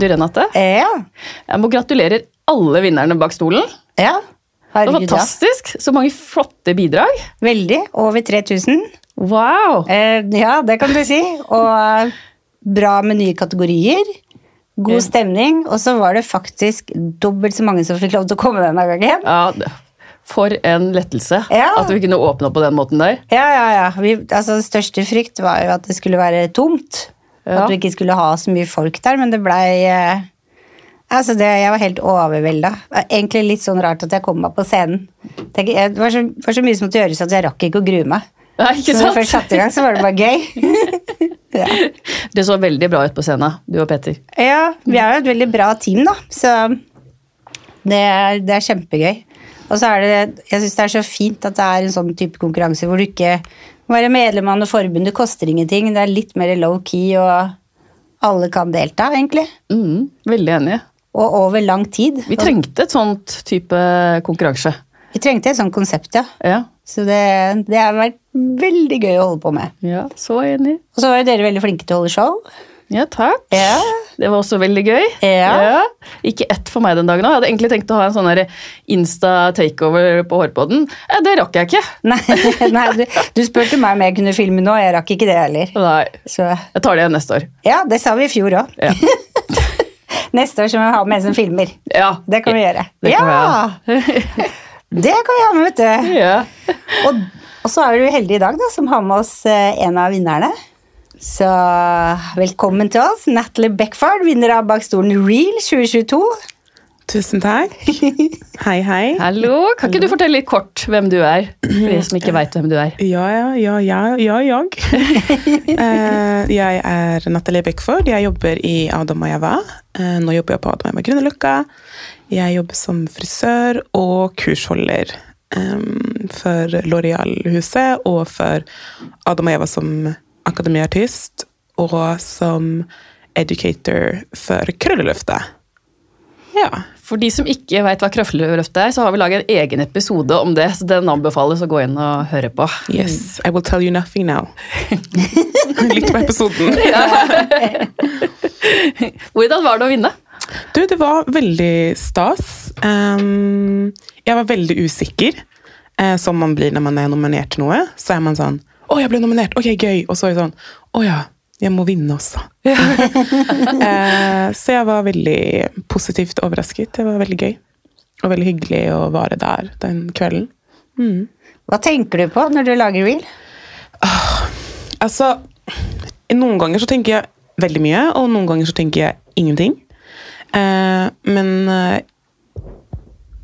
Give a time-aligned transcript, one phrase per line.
[0.00, 0.88] Du Renate, Ja.
[1.50, 3.66] jeg må gratulere alle vinnerne bak stolen.
[4.00, 4.18] ja.
[4.72, 5.72] Det var fantastisk.
[5.82, 7.10] Så mange flotte bidrag.
[7.42, 7.80] Veldig.
[7.98, 8.84] Over 3000.
[9.18, 9.80] Wow!
[9.90, 11.18] Eh, ja, det kan du si.
[11.50, 11.66] Og
[12.06, 12.12] eh,
[12.78, 14.06] bra med nye kategorier.
[14.78, 15.64] God stemning.
[15.66, 18.86] Og så var det faktisk dobbelt så mange som fikk lov til å komme denne
[18.92, 19.26] gangen.
[19.26, 19.50] Ja,
[20.30, 21.72] for en lettelse Ja.
[21.82, 23.18] at vi kunne åpne opp på den måten der.
[23.34, 23.90] Ja, ja, ja.
[23.98, 27.08] Vi, altså, største frykt var jo at det skulle være tomt.
[27.50, 27.64] Ja.
[27.64, 30.28] At vi ikke skulle ha så mye folk der, men det blei eh,
[31.10, 32.68] Altså, det, jeg var helt overvelda.
[33.00, 35.08] Egentlig litt sånn rart at jeg kom meg på scenen.
[35.56, 37.86] Tenk, det var så, var så mye som måtte gjøres at jeg rakk ikke å
[37.88, 38.28] grue meg.
[38.60, 40.44] Nei, ikke Så når jeg først satte i gang, så var det bare gøy.
[41.60, 41.66] ja.
[42.30, 44.20] Det så veldig bra ut på scenen, du og Petter.
[44.38, 46.14] ja, vi er jo et veldig bra team, da.
[46.30, 46.54] Så
[47.90, 49.20] det er, det er kjempegøy.
[49.70, 52.14] Og så er det, jeg syns det er så fint at det er en sånn
[52.18, 53.38] type konkurranse hvor du ikke
[53.90, 55.90] må være medlem av noe forbund, det koster ingenting.
[55.94, 57.56] Det er litt mer low-key, og
[58.26, 59.46] alle kan delta, egentlig.
[59.72, 60.78] Mm, veldig enig.
[61.18, 62.20] Og over lang tid.
[62.30, 63.78] Vi trengte et sånt type
[64.26, 64.72] konkurranse.
[65.10, 66.22] Vi trengte et sånt konsept, ja.
[66.46, 67.18] Ja, Så det,
[67.66, 69.74] det har vært veldig gøy å holde på med.
[69.82, 70.76] ja så enig.
[70.94, 72.38] Og så var jo dere veldig flinke til å holde show.
[72.90, 73.44] Ja, takk.
[73.54, 73.78] Ja.
[74.18, 75.04] Det var også veldig gøy.
[75.22, 75.84] Ja.
[76.26, 77.22] Ikke ett for meg den dagen.
[77.22, 77.30] òg.
[77.30, 78.28] Jeg hadde egentlig tenkt å ha en sånn
[78.90, 80.88] Insta-takeover på hårpodden.
[81.08, 81.82] Ja, Det rakk jeg ikke.
[82.10, 82.18] Nei,
[82.76, 83.04] nei du,
[83.36, 85.70] du spurte meg om jeg kunne filme nå, jeg rakk ikke det heller.
[85.78, 87.46] Nei, Så jeg tar det igjen neste år.
[87.68, 88.74] ja, det sa vi i fjor òg.
[88.82, 88.92] Ja.
[90.34, 91.70] Neste år så må vi ha med en som filmer.
[91.90, 92.10] Ja.
[92.26, 92.84] Det kan vi gjøre.
[93.02, 94.50] Det kan vi ja!
[94.90, 96.14] Det kan vi ha med, vet du.
[96.18, 96.34] ja.
[97.06, 97.20] Og,
[97.62, 100.10] og så er du heldig i dag, da, som har med oss eh, en av
[100.14, 100.50] vinnerne.
[101.20, 101.44] Så
[102.32, 106.16] velkommen til oss, Natalie Beckford, vinner av Bak stolen Real 2022.
[107.12, 107.74] Tusen takk.
[108.64, 109.18] Hei, hei.
[109.20, 111.50] Hallo, kan ikke du fortelle litt kort hvem du er?
[111.64, 112.94] For de som ikke veit hvem du er.
[113.04, 114.70] Ja, ja, ja, ja, ja jeg.
[115.80, 118.08] Eh, jeg er Natalie Beckford.
[118.08, 119.52] Jeg jobber i Adam og Eva.
[120.00, 121.54] Eh, nå jobber jeg på Adam og Eva Grünerløkka.
[122.32, 125.12] Jeg jobber som frisør og kursholder
[125.56, 125.86] eh,
[126.32, 128.64] for L'Oreal-huset og for
[129.28, 129.94] Adam og Eva som
[130.48, 131.46] akademiartist
[131.80, 132.84] og som
[133.38, 135.56] educator for Krølleløftet.
[136.56, 136.70] Ja.
[137.10, 140.36] For de som ikke veit hva Krølleløftet er, så har vi laget en egen episode
[140.38, 140.68] om det.
[140.78, 142.68] Så den anbefales å gå inn og høre på.
[142.94, 144.50] Yes, I will tell you nothing now.
[145.94, 146.74] Litt på episoden.
[149.34, 150.12] Hvordan var det å vinne?
[150.74, 152.70] Du, det var veldig stas.
[152.82, 153.90] Um,
[154.26, 155.38] jeg var veldig usikker,
[155.98, 157.82] eh, som man blir når man er nominert til noe.
[157.98, 159.54] Så er man sånn Å, jeg ble nominert!
[159.58, 160.04] Ok, gøy!
[160.10, 160.54] Og så er det sånn
[160.98, 161.18] Å ja,
[161.62, 162.42] jeg må vinne også.
[163.80, 165.42] Eh, så jeg var veldig
[165.88, 166.90] positivt overrasket.
[166.96, 167.52] Det var veldig gøy.
[168.24, 170.48] Og veldig hyggelig å være der den kvelden.
[171.70, 173.22] Hva tenker du på når du lager reel?
[175.00, 175.30] Altså,
[176.34, 179.76] noen ganger så tenker jeg veldig mye, og noen ganger så tenker jeg ingenting.
[180.56, 182.00] Eh, men eh,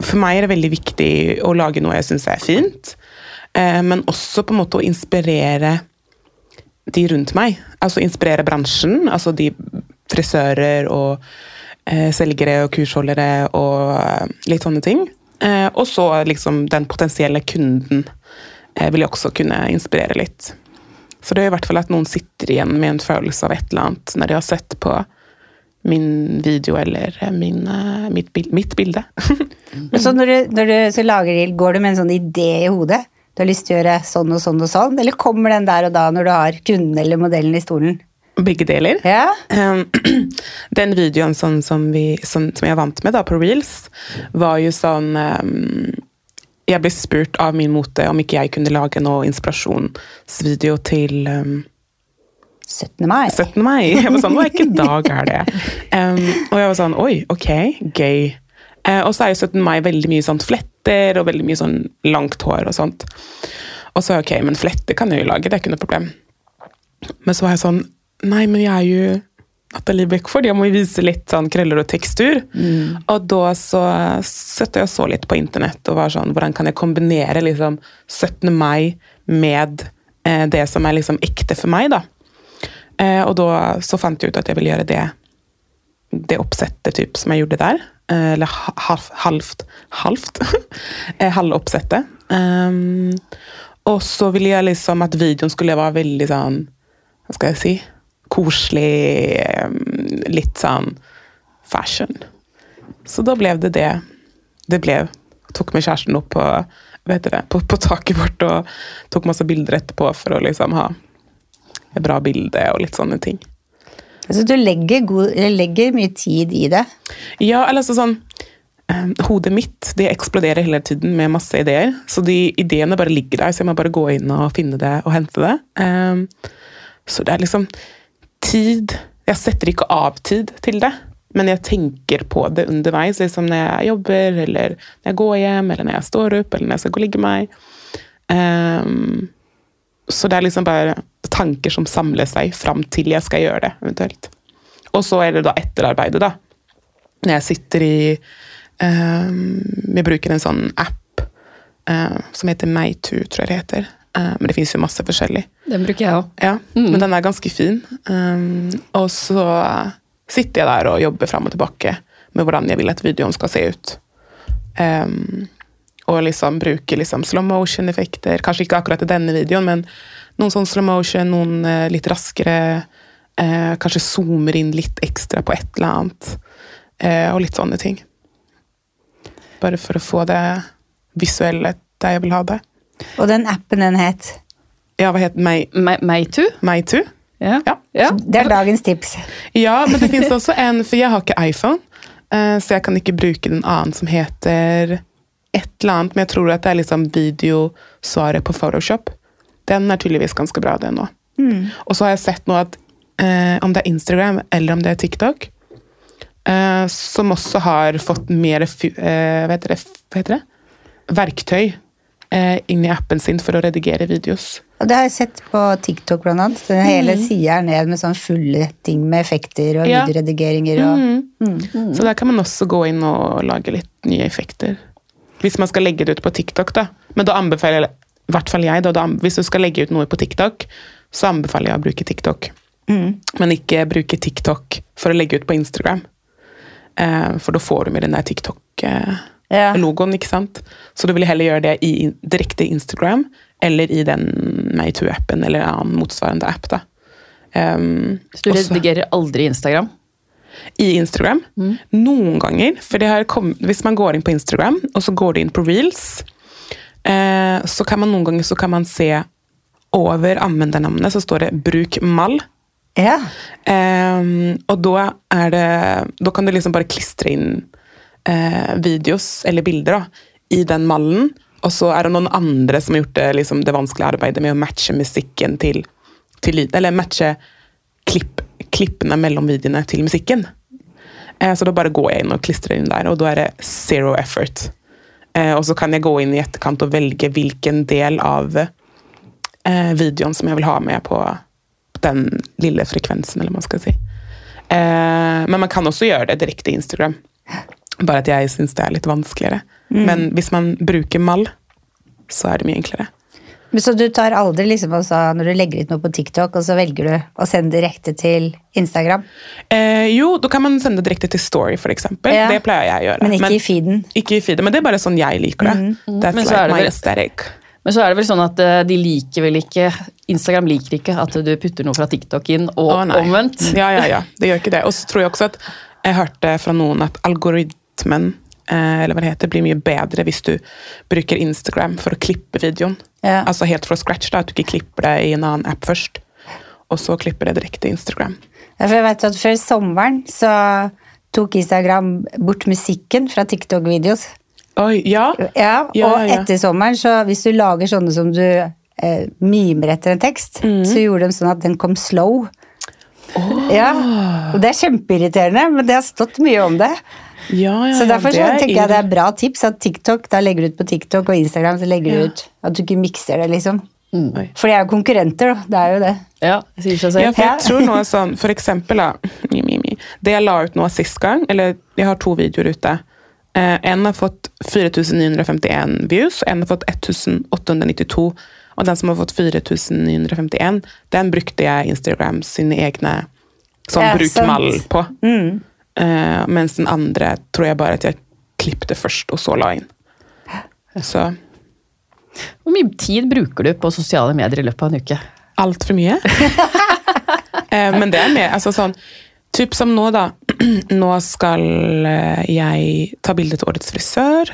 [0.03, 1.13] for meg er det veldig viktig
[1.47, 2.97] å lage noe jeg syns er fint.
[3.57, 5.79] Eh, men også på en måte å inspirere
[6.93, 7.57] de rundt meg.
[7.83, 9.07] Altså inspirere bransjen.
[9.09, 9.51] Altså de
[10.13, 11.25] frisører og
[11.89, 15.07] eh, selgere og kursholdere og eh, litt sånne ting.
[15.77, 18.07] Og så liksom den potensielle kunden
[18.73, 20.47] vil jeg også kunne inspirere litt.
[21.21, 23.67] Så det er i hvert fall at noen sitter igjen med en følelse av et
[23.69, 24.95] eller annet når de har sett på
[25.93, 27.69] min video eller min,
[28.17, 29.05] mitt, mitt bilde.
[30.01, 32.73] Så når du, når du så lager ild, går du med en sånn idé i
[32.73, 33.03] hodet?
[33.37, 34.95] Du har lyst til å gjøre sånn og sånn og sånn?
[34.97, 37.99] Eller kommer den der og da når du har kunden eller modellen i stolen?
[38.41, 39.03] Begge deler.
[39.05, 39.29] Ja?
[39.53, 39.85] Um,
[40.79, 43.91] den videoen sånn som, vi, som, som jeg vant med da på Reels,
[44.33, 45.93] var jo sånn um,
[46.65, 51.59] Jeg ble spurt av min mote om ikke jeg kunne lage noe inspirasjonsvideo til um,
[52.65, 53.05] 17.
[53.05, 53.29] mai.
[53.29, 53.61] 17.
[53.63, 53.83] mai.
[53.93, 55.45] Jeg var sånn, Hvilken dag er det?
[55.93, 57.49] Um, og jeg var sånn Oi, ok,
[57.93, 58.33] gøy.
[58.87, 59.61] Eh, og så er jo 17.
[59.65, 63.07] mai veldig mye sånn fletter og veldig mye sånn langt hår og sånt.
[63.97, 66.11] Og så ok, men fletter kan jeg jo lage, det er ikke noe problem.
[67.25, 67.85] Men så var jeg sånn
[68.25, 69.17] Nei, men jeg er jo
[69.75, 72.39] Natalie Beckford, jeg må jo vise litt sånn krøller og tekstur.
[73.13, 73.83] Og da så
[74.25, 77.77] søtte jeg og så litt på internett og var sånn Hvordan kan jeg kombinere liksom
[78.09, 78.49] 17.
[78.57, 78.97] mai
[79.27, 79.85] med
[80.25, 82.01] eh, det som er liksom ekte for meg, da?
[82.97, 85.05] Eh, og da så fant jeg ut at jeg ville gjøre det
[86.31, 87.83] det oppsettet typ, som jeg gjorde der.
[88.13, 88.79] Eh, eller halvt.
[88.89, 90.41] halv, halvt Halvt?
[91.19, 92.07] Eh, Halvoppsettet.
[92.29, 93.13] Um,
[93.87, 96.57] og så ville jeg liksom at videoen skulle være veldig sånn
[97.27, 97.75] Hva skal jeg si?
[98.35, 99.39] Koselig.
[100.31, 100.97] Litt sånn
[101.67, 102.19] fashion.
[103.07, 103.93] Så da ble det det.
[104.67, 105.05] Det ble
[105.55, 106.43] Tok med kjæresten opp på,
[107.09, 108.73] vet det, på, på taket vårt og
[109.15, 110.91] tok masse bilder etterpå for å liksom ha
[111.95, 113.39] et bra bilde og litt sånne ting.
[114.27, 116.85] Altså, du legger, god, legger mye tid i det.
[117.43, 118.17] Ja, eller altså sånn
[118.91, 121.95] eh, Hodet mitt det eksploderer hele tiden med masse ideer.
[122.11, 124.97] Så de ideene bare ligger der, så jeg må bare gå inn og finne det
[125.05, 125.57] og hente det.
[125.79, 126.27] Um,
[127.07, 127.69] så det er liksom
[128.43, 128.97] tid
[129.27, 130.91] Jeg setter ikke av tid til det,
[131.35, 133.19] men jeg tenker på det underveis.
[133.23, 136.67] Liksom når jeg jobber, eller når jeg går hjem, eller når jeg står opp, eller
[136.67, 137.57] når jeg skal gå og ligge meg.
[138.31, 138.93] Eh,
[140.09, 140.97] så det er liksom bare
[141.31, 144.29] tanker som samler seg fram til jeg skal gjøre det, eventuelt.
[144.95, 146.33] Og så er det da etterarbeidet, da.
[147.27, 147.99] Når jeg sitter i
[148.85, 149.59] um,
[149.97, 151.23] Vi bruker en sånn app
[151.91, 153.91] uh, som heter Meitu, tror jeg det heter.
[154.17, 155.43] Uh, men det fins jo masse forskjellig.
[155.67, 156.31] Den bruker jeg òg.
[156.41, 157.83] Ja, Men den er ganske fin.
[158.09, 159.43] Um, og så
[160.31, 161.99] sitter jeg der og jobber fram og tilbake
[162.37, 163.97] med hvordan jeg vil at videoen skal se ut.
[164.79, 165.47] Um,
[166.07, 168.39] og liksom bruke liksom slow motion-effekter.
[168.47, 169.83] Kanskje ikke akkurat i denne videoen, men
[170.39, 172.59] noen sånn slow motion, noen eh, litt raskere.
[173.37, 176.31] Eh, kanskje zoomer inn litt ekstra på et eller annet.
[177.03, 177.99] Eh, og litt sånne ting.
[179.61, 180.41] Bare for å få det
[181.21, 182.59] visuelle der jeg vil ha det.
[183.21, 184.31] Og den appen den het
[185.01, 185.45] Ja, hva heter den?
[185.85, 186.47] Me- Meitu?
[186.65, 187.03] Meitu?
[187.41, 187.59] Ja.
[187.67, 187.75] Ja.
[187.93, 188.11] ja.
[188.17, 189.17] Det er dagens tips.
[189.53, 191.83] Ja, men det finnes også en, for jeg har ikke iPhone,
[192.33, 194.97] eh, så jeg kan ikke bruke den annen som heter
[195.55, 199.11] et eller annet, men jeg tror at det er liksom videosvaret på Photoshop.
[199.69, 201.07] Den er tydeligvis ganske bra, den nå.
[201.87, 202.77] Og så har jeg sett nå at
[203.21, 205.49] eh, om det er Instagram eller om det er TikTok,
[206.49, 208.69] eh, som også har fått mer eh,
[209.47, 210.43] hva, heter det, hva heter det?
[211.07, 211.65] verktøy
[212.35, 214.61] eh, inn i appen sin for å redigere videos.
[214.81, 216.65] Og det har jeg sett på TikTok blant annet.
[216.69, 220.05] Den hele sida er ned med sånn fulle ting med effekter og Ja.
[220.05, 221.93] videoredigeringer og Mm.
[221.95, 224.79] Så der kan man også gå inn og lage litt nye effekter.
[225.43, 226.87] Hvis man skal legge det ut på TikTok, da.
[227.15, 227.89] Men da anbefaler
[228.27, 230.67] i hvert fall jeg, da, da, hvis du skal legge ut noe på TikTok,
[231.15, 232.51] så anbefaler jeg å bruke TikTok.
[232.91, 233.21] Mm.
[233.39, 236.03] Men ikke bruke TikTok for å legge ut på Instagram.
[236.99, 240.19] Eh, for da får du med den der TikTok-logoen, Ja.
[240.19, 240.63] ikke sant.
[240.95, 243.29] Så du vil heller gjøre det i, direkte i Instagram,
[243.63, 246.81] eller i den Meitu-appen, eller en annen motsvarende app, da.
[247.55, 249.89] Um, Så du redigerer aldri Instagram?
[250.83, 251.43] I Instagram.
[251.95, 252.81] Noen ganger.
[252.83, 255.55] For det har kommet, hvis man går inn på Instagram, og så går du inn
[255.55, 256.25] på reels,
[257.07, 259.11] eh, så kan man noen ganger så kan man se
[259.97, 262.41] over anvendernavnet så står det 'bruk mall'.
[262.97, 263.21] ja.
[263.65, 267.65] Eh, og da er det Da kan du liksom bare klistre inn
[268.29, 270.05] eh, videos eller bilder da,
[270.51, 271.31] i den mallen.
[271.63, 274.55] Og så er det noen andre som har gjort det, liksom, det vanskelige arbeidet med
[274.55, 275.85] å matche musikken til,
[276.41, 276.75] til lyd.
[276.75, 277.37] Eller matche
[278.07, 278.43] klipp,
[278.75, 280.47] klippene mellom videoene til musikken.
[281.39, 283.49] Eh, så da bare går jeg inn og klistrer inn der, og da er det
[283.65, 284.69] zero effort.
[285.37, 289.93] Eh, og så kan jeg gå inn i etterkant og velge hvilken del av eh,
[289.99, 291.21] videoen som jeg vil ha med på
[292.05, 292.29] den
[292.63, 293.97] lille frekvensen, eller hva man skal si.
[294.69, 297.19] Eh, men man kan også gjøre det direkte i Instagram.
[298.03, 299.63] Bare at jeg syns det er litt vanskeligere.
[299.89, 301.47] Men hvis man bruker mall,
[302.33, 303.07] så er det mye enklere.
[303.75, 306.65] Men Så du tar aldri liksom altså, når du legger ut noe på TikTok, og
[306.65, 309.27] så velger du å sende direkte til Instagram?
[309.73, 312.33] Eh, jo, da kan man sende direkte til Story, eksempel.
[312.33, 312.47] Ja.
[312.53, 313.27] Det pleier jeg å gjøre.
[313.27, 314.03] Men ikke i feeden?
[314.17, 315.77] Ikke i feeden, men det er bare sånn jeg liker det.
[316.23, 317.47] That's Men så like er det my vel- aesthetic.
[317.87, 319.91] Men så er det vel sånn at eh, de liker vel ikke
[320.33, 323.69] Instagram liker ikke at du putter noe fra TikTok inn, og oh, omvendt.
[323.79, 324.23] Ja, ja, ja.
[324.41, 324.83] Det gjør ikke det.
[324.89, 325.61] Og så tror jeg også at
[326.07, 328.33] jeg hørte fra noen at algoritmen
[328.69, 330.53] eller hva det heter, blir mye bedre hvis du
[331.13, 332.97] bruker Instagram for å klippe videoen.
[333.23, 333.43] Ja.
[333.47, 336.19] Altså helt fra scratch, da, at du ikke klipper det i en annen app først.
[336.91, 338.37] Og så klipper det direkte i Instagram.
[338.79, 340.51] Ja, jeg vet at Før sommeren så
[341.35, 344.27] tok Instagram bort musikken fra TikTok-videos.
[344.79, 345.31] Oi, ja.
[345.57, 350.13] Ja, Ja, og etter sommeren, så hvis du lager sånne som du eh, mimer etter
[350.15, 350.85] en tekst, Mm.
[350.89, 352.47] så gjorde de sånn at den kom slow.
[353.73, 353.91] Ja,
[354.55, 356.93] og Det er kjempeirriterende, men det har stått mye om det.
[357.51, 360.29] Ja, ja, Så ja, Derfor så er tenker jeg det er bra tips at TikTok,
[360.33, 362.19] da legger du ut på TikTok, og Instagram så legger Ja.
[362.19, 363.83] du ut at du ikke mikser det, liksom.
[364.15, 364.49] Mm.
[364.57, 365.63] For de er jo konkurrenter, da.
[365.69, 366.15] Det er jo det.
[366.43, 369.03] Ja, det sier seg Ja, for jeg tror noe sånn, for eksempel.
[369.51, 372.99] Det jeg la ut nå sist gang, eller jeg har to videoer ute.
[373.57, 378.35] Eh, en har fått 4951 views, og en har fått 1892.
[378.77, 383.27] Og den som har fått 4951, den brukte jeg Instagram sine egne
[383.89, 385.07] sånn Ja, bruk på.
[385.23, 385.63] Mm.
[385.97, 388.19] Eh, mens den andre tror jeg bare at jeg
[388.61, 389.87] klippte først, og så la inn.
[391.05, 391.27] Så
[392.65, 395.19] Hvor mye tid bruker du på sosiale medier i løpet av en uke?
[395.61, 396.17] Altfor mye.
[396.21, 398.97] uh, men det er mer altså sånn
[399.57, 400.27] Typ som nå, da.
[401.01, 401.63] Nå skal
[402.05, 404.51] eh, jeg ta bilde til årets frisør.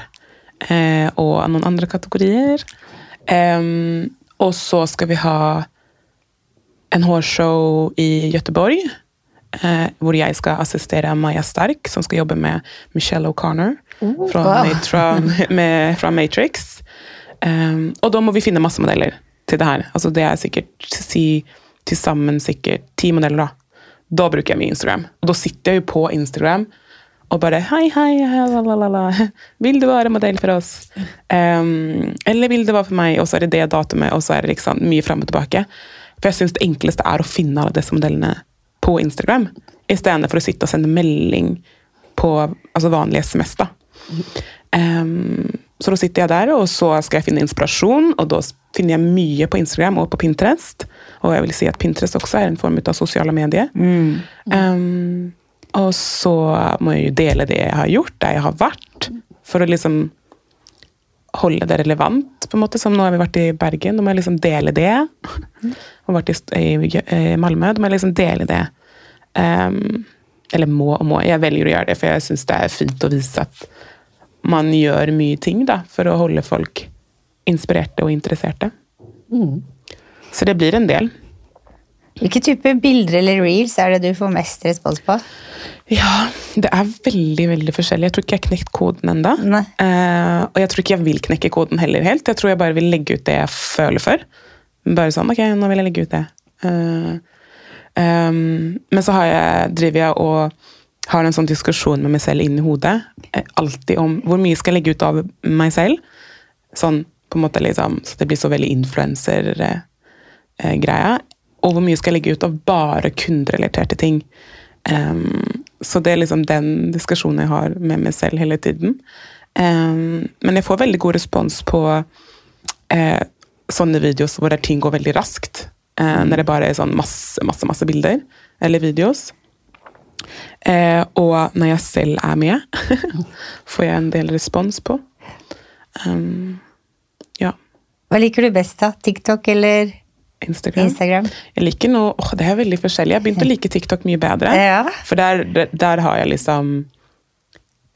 [0.68, 2.62] uh, og noen andre kategorier.
[3.26, 5.64] Um, og så skal vi ha
[6.94, 8.78] en hårshow i Göteborg.
[9.60, 12.60] Eh, hvor jeg skal assistere Maja Stark, som skal jobbe med
[12.96, 13.76] Michelle O'Connor
[14.32, 14.74] fra, wow.
[14.86, 15.04] Fra,
[15.58, 16.82] med, fra Matrix.
[17.42, 19.16] Um, og da må vi finne masse modeller
[19.50, 19.88] til det her.
[19.92, 21.42] Altså det er sikkert si
[21.88, 23.48] til sammen sikkert ti modeller, da.
[24.12, 25.08] Da bruker jeg mye Instagram.
[25.22, 26.68] Og da sitter jeg jo på Instagram
[27.32, 29.26] og bare Hei, hei, hei, la, la, la, la.
[29.64, 30.92] Vil du være modell for oss?
[31.32, 33.16] Um, eller vil du være for meg?
[33.22, 35.64] Og så er det det datumet, og så er det liksom mye fram og tilbake.
[36.20, 38.34] For jeg syns det enkleste er å finne alle disse modellene
[38.82, 39.48] på Instagram,
[39.88, 41.54] i stedet for å sitte og sende melding
[42.18, 43.54] på altså vanlig SMS.
[43.60, 43.68] da.
[44.72, 45.50] Um,
[45.82, 48.40] så da sitter jeg der, og så skal jeg finne inspirasjon, og da
[48.76, 50.86] finner jeg mye på Instagram og på Pinterest.
[51.26, 53.70] Og jeg vil si at Pinterest også er en form av sosiale medier.
[53.74, 55.32] Um,
[55.78, 56.34] og så
[56.84, 59.10] må jeg jo dele det jeg har gjort, der jeg har vært,
[59.46, 60.02] for å liksom
[61.32, 62.80] holde det relevant, på en måte.
[62.80, 64.94] Som nå har vi vært i Bergen, da må jeg liksom dele det.
[66.06, 68.62] Og vært i, i, i Malmö, da må jeg liksom dele det.
[69.38, 70.02] Um,
[70.52, 71.22] eller må og må.
[71.24, 73.66] Jeg velger å gjøre det, for jeg syns det er fint å vise at
[74.52, 76.84] man gjør mye ting da, for å holde folk
[77.48, 78.68] inspirerte og interesserte.
[80.32, 81.08] Så det blir en del.
[82.22, 85.16] Hvilke typer bilder eller reels er det du får mest respons på?
[85.90, 88.08] Ja, det er veldig veldig forskjellig.
[88.08, 89.32] Jeg tror ikke jeg har knekt koden ennå.
[89.42, 89.64] Nei.
[89.82, 92.28] Eh, og jeg tror ikke jeg vil knekke koden heller helt.
[92.28, 94.18] Jeg tror jeg bare vil legge ut det jeg føler for.
[94.86, 96.24] Bare sånn, ok, nå vil jeg legge ut det.
[96.62, 97.18] Uh,
[97.98, 100.38] um, men så har jeg, driver jeg og
[101.10, 102.96] har en sånn diskusjon med meg selv inni hodet.
[103.58, 105.96] alltid om hvor mye skal jeg legge ut av meg selv.
[106.78, 106.98] Sånn
[107.32, 111.12] på en måte liksom, så det blir så veldig influencer-greia.
[111.62, 114.22] Og hvor mye skal jeg legge ut av bare kunderelaterte ting.
[114.90, 118.98] Um, så det er liksom den diskusjonen jeg har med meg selv hele tiden.
[119.58, 123.22] Um, men jeg får veldig god respons på uh,
[123.72, 125.66] sånne videos hvor ting går veldig raskt.
[126.00, 128.22] Uh, Når det bare er sånn masse, masse, masse bilder
[128.64, 129.30] eller videos.
[130.62, 132.78] Uh, og når jeg selv er med,
[133.72, 134.96] får jeg en del respons på.
[136.06, 136.60] Um,
[137.42, 137.52] ja.
[138.08, 138.92] Hva liker du best da?
[139.04, 139.92] TikTok eller
[140.46, 140.88] Instagram.
[140.88, 141.28] Instagram?
[141.56, 143.14] Jeg liker noe, oh, Det er veldig forskjellig.
[143.14, 144.54] Jeg har begynt å like TikTok mye bedre.
[144.62, 144.84] Ja.
[145.06, 146.72] For der, der, der har jeg liksom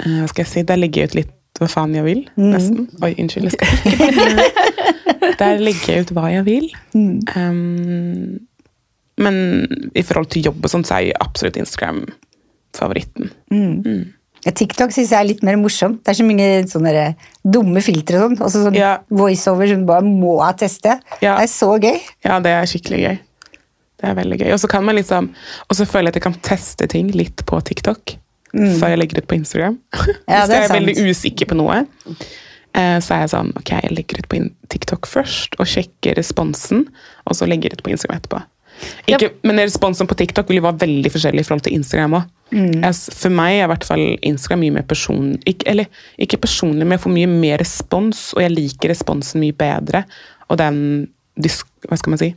[0.03, 0.65] uh, Hva skal jeg si?
[0.67, 2.19] Der legger jeg ut litt hva faen jeg vil.
[2.37, 2.85] Nesten.
[3.01, 3.55] Oi, unnskyld.
[3.57, 4.51] Jeg
[5.41, 6.67] Der legger jeg ut hva jeg vil.
[6.93, 8.37] Um,
[9.17, 9.39] men
[9.97, 12.03] i forhold til jobb og sånt, så er jo absolutt Instagram
[12.77, 13.33] favoritten.
[13.49, 13.73] Ja,
[14.55, 16.03] TikTok syns jeg er litt mer morsomt.
[16.05, 18.43] Det er så mye sånne dumme filtre og sånn.
[18.47, 18.99] Også sånn Ja.
[19.11, 21.01] voiceover som bare må teste.
[21.21, 21.37] Ja.
[21.39, 22.01] Det er så gøy.
[22.25, 23.19] Ja, det er skikkelig gøy.
[23.97, 24.53] Det er veldig gøy.
[24.53, 25.31] Og så kan man liksom
[25.71, 28.17] Og så føler jeg at jeg kan teste ting litt på TikTok.
[28.53, 29.79] Før jeg legger ut på Instagram.
[30.29, 31.87] Ja, Hvis jeg er veldig usikker på noe,
[32.75, 36.87] eh, så er jeg sånn Ok, jeg legger ut på TikTok først, og sjekker responsen,
[37.27, 38.43] og så legger jeg ut på Instagram etterpå.
[39.09, 42.25] Ikke, Men responsen på TikTok vil jo være veldig forskjellig i forhold til Instagram òg.
[42.51, 45.35] For meg er i hvert fall Instagram mye mer person...
[45.49, 45.89] Ikke, eller
[46.23, 50.05] ikke personlig, men jeg får mye mer respons, og jeg liker responsen mye bedre.
[50.51, 50.79] Og den
[51.43, 52.31] disk, Hva skal man si?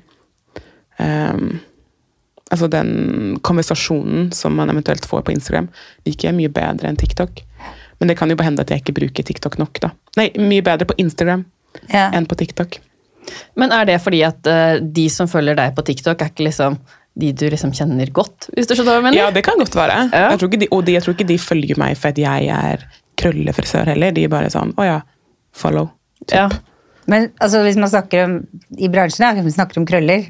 [1.00, 1.60] Um,
[2.51, 5.70] altså den konversasjonen som man eventuelt får på Instagram,
[6.10, 7.44] liker jeg mye bedre enn TikTok.
[8.00, 9.94] Men det kan jo bare hende at jeg ikke bruker TikTok nok, da.
[10.20, 11.46] Nei, mye bedre på Instagram
[11.94, 12.10] Ja.
[12.10, 12.80] enn på TikTok.
[13.60, 16.80] Men er det fordi at uh, de som følger deg på TikTok, er ikke liksom
[17.20, 18.50] de du liksom kjenner godt?
[18.56, 19.18] Hvis du skjønner hva jeg mener?
[19.22, 19.98] Ja, det kan godt være.
[20.13, 20.30] Ja.
[20.34, 22.50] Jeg tror ikke de, og de, jeg tror ikke de følger meg for at jeg
[22.54, 22.86] er
[23.20, 24.13] krøllefrisør heller.
[24.16, 25.00] De er bare sånn å ja,
[25.58, 25.89] follow.
[26.32, 26.48] Ja.
[27.10, 28.34] Men altså, hvis man snakker om
[28.78, 30.28] i bransjen, ja, hvis man snakker om krøller,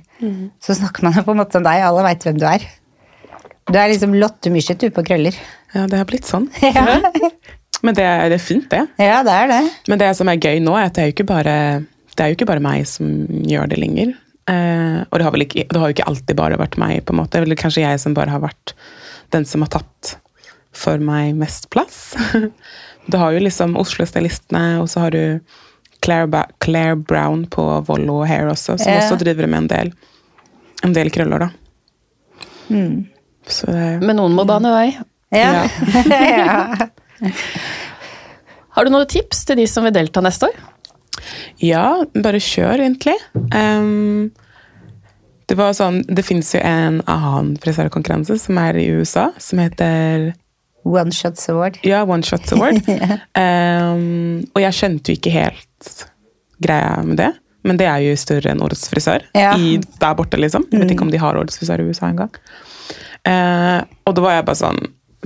[0.63, 1.83] så snakker man jo på en måte om deg.
[1.83, 2.63] Alle veit hvem du er.
[3.69, 5.35] Du er liksom Lotte Myrseth, du, på krøller.
[5.75, 6.47] Ja, det har blitt sånn.
[6.63, 6.99] Ja.
[7.85, 8.81] Men det, er- det er fint, det.
[8.99, 9.59] ja, det er det.
[9.87, 11.53] Men det som er gøy nå, er at det er jo ikke bare,
[12.11, 13.07] det er jo ikke bare meg som
[13.47, 14.09] gjør det lenger.
[14.49, 17.13] Eh, og det har, vel ikke, det har jo ikke alltid bare vært meg, på
[17.13, 17.41] en måte.
[17.41, 18.73] Eller kanskje jeg som bare har vært
[19.35, 20.15] den som har tatt
[20.75, 22.13] for meg mest plass.
[23.09, 25.39] Du har jo liksom Oslo-stylistene, og så har du
[26.05, 28.99] Claire, ba Claire Brown på Vollo Hair også, som yeah.
[29.01, 29.89] også driver med en del,
[30.85, 31.49] en del krøller, da.
[33.49, 34.85] Så det, Men noen må bane vei.
[35.33, 35.65] Ja.
[36.05, 37.33] ja.
[38.77, 40.61] Har du noen tips til de som vil delta neste år?
[41.63, 43.15] Ja, bare kjør, egentlig.
[43.53, 44.29] Um,
[45.49, 50.29] det var sånn, det fins jo en annen frisørkonkurranse som er i USA, som heter
[50.87, 51.79] One Shots Award.
[51.83, 52.85] ja, One Shots Award.
[52.87, 55.93] Um, og jeg skjønte jo ikke helt
[56.63, 57.31] greia med det,
[57.67, 59.51] men det er jo større enn Årets frisør Ja.
[59.59, 60.67] i, der borte, liksom.
[60.71, 62.31] Jeg vet ikke om de har Årets frisør i USA engang.
[63.27, 64.77] Uh, og da var jeg bare sånn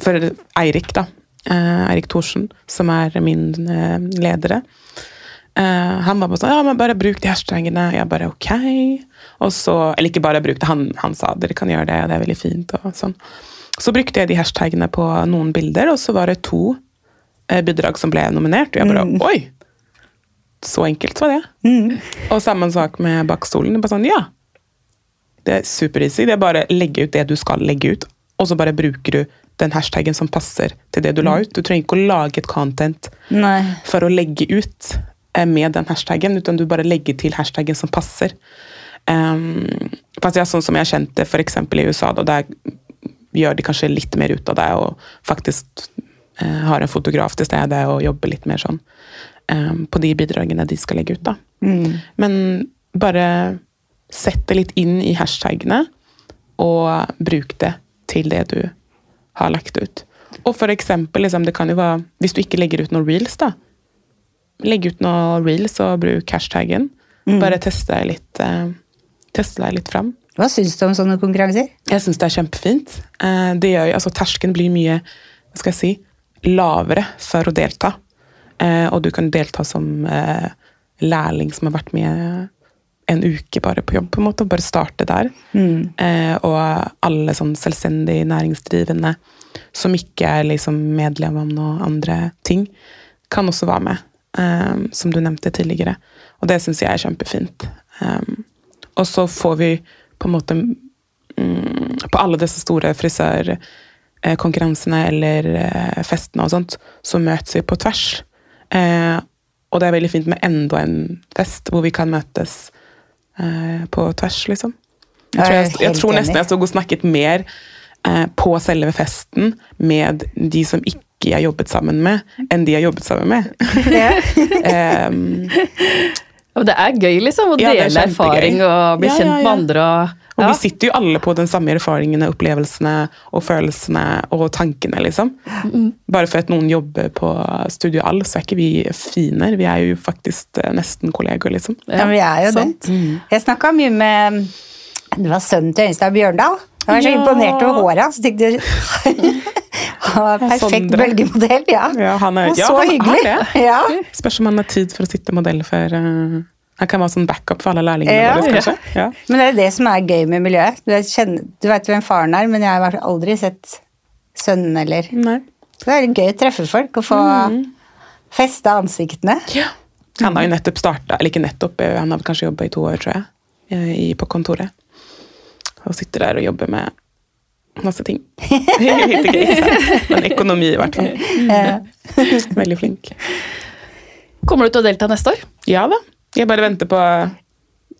[0.01, 0.17] For
[0.57, 1.03] Eirik, da.
[1.45, 4.63] Uh, Eirik Thorsen, som er min uh, ledere.
[5.55, 7.89] Eh, han var bare sånn Ja, men bare bruk de hashtagene.
[7.93, 8.49] Jeg bare ok.
[9.45, 12.09] Og så, Eller ikke bare bruk det, han, han sa dere kan gjøre det, og
[12.09, 12.73] det er veldig fint.
[12.81, 13.13] og sånn.
[13.81, 17.97] Så brukte jeg de hashtagene på noen bilder, og så var det to uh, bidrag
[18.01, 18.75] som ble nominert.
[18.75, 19.37] Og jeg bare Oi!
[20.63, 21.41] Så enkelt var det.
[22.31, 23.81] Og samme sak med bakstolen.
[23.83, 24.21] Bare sånn, ja.
[25.43, 26.23] Det er supereasy.
[26.29, 28.05] Det er bare legge ut det du skal legge ut,
[28.39, 31.51] og så bare bruker du den hashtaggen som passer til det du la ut.
[31.53, 33.59] Du trenger ikke å lage et content Nei.
[33.85, 34.93] for å legge ut
[35.49, 38.35] med den hashtaggen, uten du bare legger til hashtaggen som passer.
[39.09, 39.65] Um,
[40.23, 42.47] fast ja, sånn som jeg kjente eksempel i USA, da, der
[43.33, 45.87] gjør de kanskje litt mer ut av det og faktisk
[46.39, 48.79] uh, har en fotograf til stede og jobber litt mer sånn
[49.51, 51.25] um, på de bidragene de skal legge ut.
[51.25, 51.35] da.
[52.21, 52.37] Men
[52.93, 53.25] bare
[54.13, 55.83] sett det litt inn i hashtagene,
[56.61, 57.73] og bruk det
[58.11, 58.59] til det du
[59.39, 60.03] har lagt ut.
[60.43, 63.35] Og for eksempel, liksom, det kan jo være, hvis du ikke legger ut noen reels,
[63.41, 63.53] da.
[64.63, 66.89] Legg ut noen reels og bruk hashtaggen.
[67.39, 68.69] Bare teste deg litt, eh,
[69.33, 70.13] teste deg litt fram.
[70.37, 71.69] Hva syns du om sånne konkurranser?
[71.87, 72.95] Jeg syns det er kjempefint.
[73.21, 75.99] Eh, Det gjør, altså, terskelen blir mye hva skal jeg si,
[76.49, 77.93] lavere for å delta.
[78.59, 80.05] Eh, Og du kan delta som
[81.01, 82.49] lærling som har vært med
[83.07, 84.09] en uke bare på jobb.
[84.11, 85.29] på en måte, og Bare starte der.
[85.53, 89.15] Eh, Og alle sånn selvstendig næringsdrivende
[89.73, 92.67] som ikke er liksom medlem av noen andre ting,
[93.29, 93.97] kan også være med.
[94.37, 95.95] Eh, Som du nevnte tidligere.
[96.41, 97.67] Og det syns jeg er kjempefint.
[98.01, 98.43] Um,
[98.95, 99.81] Og så får vi
[100.19, 100.75] på en måte um,
[102.11, 108.23] på alle disse store frisørkonkurransene eller uh, festene og sånt, så møtes vi på tvers.
[108.73, 109.19] Uh,
[109.71, 110.97] og det er veldig fint med enda en
[111.35, 112.71] fest hvor vi kan møtes
[113.39, 114.73] uh, på tvers, liksom.
[115.33, 117.41] Jeg tror, jeg, Jeg jeg tror nesten jeg stod og snakket mer
[118.05, 122.75] eh, på selve festen med de som ikke jeg har jobbet sammen med, enn de
[122.75, 123.53] jeg jobbet sammen med.
[123.93, 124.11] Ja.
[125.07, 125.39] um,
[126.53, 129.45] Det er gøy, liksom, å Ja, dele erfaring og bli Ja, kjent ja, ja.
[129.45, 129.85] med andre.
[130.33, 132.93] Og, Og vi sitter jo alle på den samme erfaringene, opplevelsene
[133.33, 135.29] og følelsene og tankene, liksom.
[136.09, 137.29] Bare for at noen jobber på
[137.73, 139.53] Studio All, så er ikke vi fiender.
[139.59, 141.77] Vi er jo faktisk eh, nesten kolleger, liksom.
[141.85, 142.67] Ja, vi er jo det.
[143.29, 144.41] Jeg snakka mye med
[145.13, 146.57] Det var sønnen til Øystein Bjørndal.
[146.83, 147.17] Jeg var så Ja.
[147.19, 148.19] imponert over håret hans.
[148.19, 148.61] tenkte jeg,
[150.13, 151.85] perfekt bølgemodell, ja.
[151.97, 153.21] Ja, han er, Og ja, så han hyggelig.
[153.25, 153.61] har det.
[153.63, 153.79] Ja.
[154.13, 156.41] Spørs om han har tid for å sitte modell for uh,
[156.81, 158.33] Han kan være sånn backup for alle lærlingene Ja.
[158.39, 158.75] våre, kanskje.
[158.97, 159.07] Ja.
[159.29, 160.81] Men det er det som er gøy med miljøet.
[160.85, 163.79] Du kjenner- du vet hvem faren er, men jeg har aldri sett
[164.35, 165.39] sønnen eller Nei.
[165.77, 167.19] Så det er gøy å treffe folk og få
[167.49, 167.63] Mm.
[168.31, 169.39] festa ansiktene.
[170.21, 172.81] Han har jo nettopp starta, eller ikke nettopp, eh, han har kanskje jobba i to
[172.81, 173.23] år, tror jeg,
[173.71, 174.69] eh, på kontoret.
[175.89, 176.89] Og sitter der og jobber med
[177.83, 178.19] masse ting.
[178.83, 179.45] Litt gøy,
[180.13, 181.13] Men økonomi, i hvert fall.
[181.49, 181.79] Ja.
[182.61, 183.13] Veldig flink.
[184.47, 185.45] Kommer du til å delta neste år?
[185.71, 185.97] Ja da.
[186.35, 186.99] Jeg bare venter på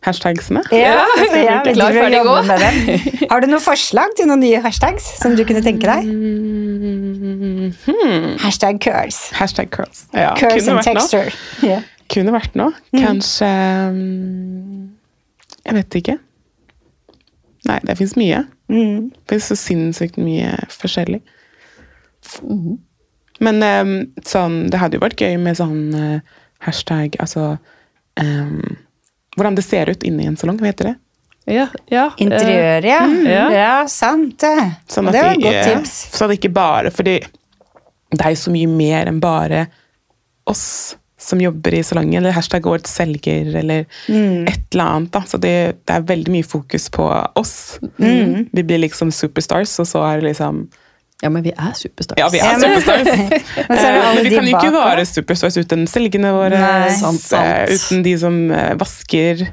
[0.03, 0.63] hashtagsene.
[0.73, 2.33] Ja, Ja, ja, vi klar, ferdig, gå.
[2.49, 3.27] med dem.
[3.29, 6.09] Har du noen forslag til noen nye hashtags som du kunne tenke deg?
[6.09, 8.25] Mm, hmm.
[8.43, 9.21] Hashtag curls.
[9.37, 10.03] Hashtag curls.
[10.11, 10.83] Ja, Curls and noe.
[10.83, 11.31] texture.
[11.63, 11.79] Ja.
[12.11, 12.73] Kunne vært noe.
[12.97, 13.47] Kanskje
[13.95, 14.89] mm,
[15.63, 16.17] Jeg vet ikke.
[17.69, 18.43] Nei, det fins mye.
[18.71, 19.09] Mm.
[19.13, 21.21] Det fins så sinnssykt mye forskjellig.
[23.43, 23.93] Men um,
[24.25, 27.57] sånn, det hadde jo vært gøy med sånn uh, hashtag Altså
[28.21, 28.77] um,
[29.35, 30.95] Hvordan det ser ut inne i en salong, hva heter det?
[31.51, 32.05] Ja, ja.
[32.13, 32.99] eh, Interiør, ja.
[33.27, 33.45] ja.
[33.51, 34.53] Ja, sant det.
[34.87, 35.95] Sånn det var et godt er- tips.
[36.15, 37.17] Så det ikke bare Fordi
[38.13, 39.65] det er jo så mye mer enn bare
[40.47, 44.47] oss som jobber i salongen, eller hashtag årets selger, eller Mm.
[44.47, 45.11] et eller annet.
[45.11, 45.21] Da.
[45.27, 45.53] Så det,
[45.87, 47.05] det er veldig mye fokus på
[47.39, 47.79] oss.
[47.97, 48.49] Mm.
[48.51, 50.65] Vi blir liksom superstars, og så er det liksom
[51.23, 52.19] ja, men vi er superstars.
[52.19, 53.07] Ja, vi er superstars.
[53.69, 56.89] Men er Eh, Men vi kan jo ikke være superstars uten selgene våre, Nei.
[56.99, 57.47] Sant, sant.
[57.47, 59.45] eh, uten de som eh, vasker,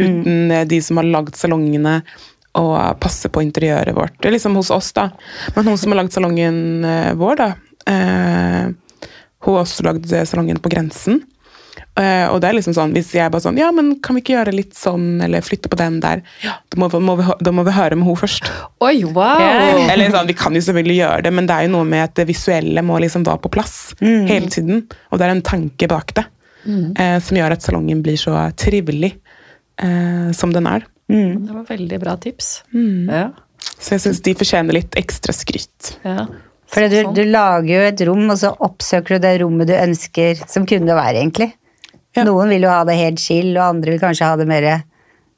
[0.00, 0.68] uten mm.
[0.70, 1.98] de som har lagd salongene
[2.56, 4.16] og passer på interiøret vårt.
[4.24, 5.10] Liksom hos oss, da.
[5.58, 7.50] Men hun som har lagd salongen eh, vår, da
[7.92, 8.72] eh,
[9.44, 11.22] Hun har også lagd salongen på Grensen.
[11.98, 14.34] Uh, og det er liksom sånn, Hvis jeg bare sånn Ja, men kan vi ikke
[14.36, 16.20] gjøre litt sånn, eller flytte på den der?
[16.44, 18.46] Ja, Da må, vi- må vi, da må vi høre med henne først.
[18.84, 19.38] Oi, wow!
[19.40, 19.92] Yeah.
[19.94, 22.14] Eller sånn, Vi kan jo selvfølgelig gjøre det, men det er jo noe med at
[22.20, 24.84] det visuelle må liksom være på plass hele tiden.
[25.10, 26.26] Og det er en tanke bak det
[26.98, 29.14] eh, som gjør at salongen blir så trivelig
[29.82, 30.84] uh, som den er.
[31.10, 31.46] Mm.
[31.46, 32.62] Det var veldig bra tips.
[32.74, 33.08] Mm.
[33.08, 33.30] Ja.
[33.80, 35.96] Så jeg syns de fortjener litt ekstra skryt.
[36.04, 36.26] ja.
[36.70, 37.14] For du, Sånn.
[37.16, 40.94] du lager jo et rom, og så oppsøker du det rommet du ønsker, som kunne
[40.94, 41.50] være, egentlig.
[42.16, 42.22] Ja.
[42.26, 44.66] Noen vil jo ha det helt chill, og andre vil kanskje ha det mer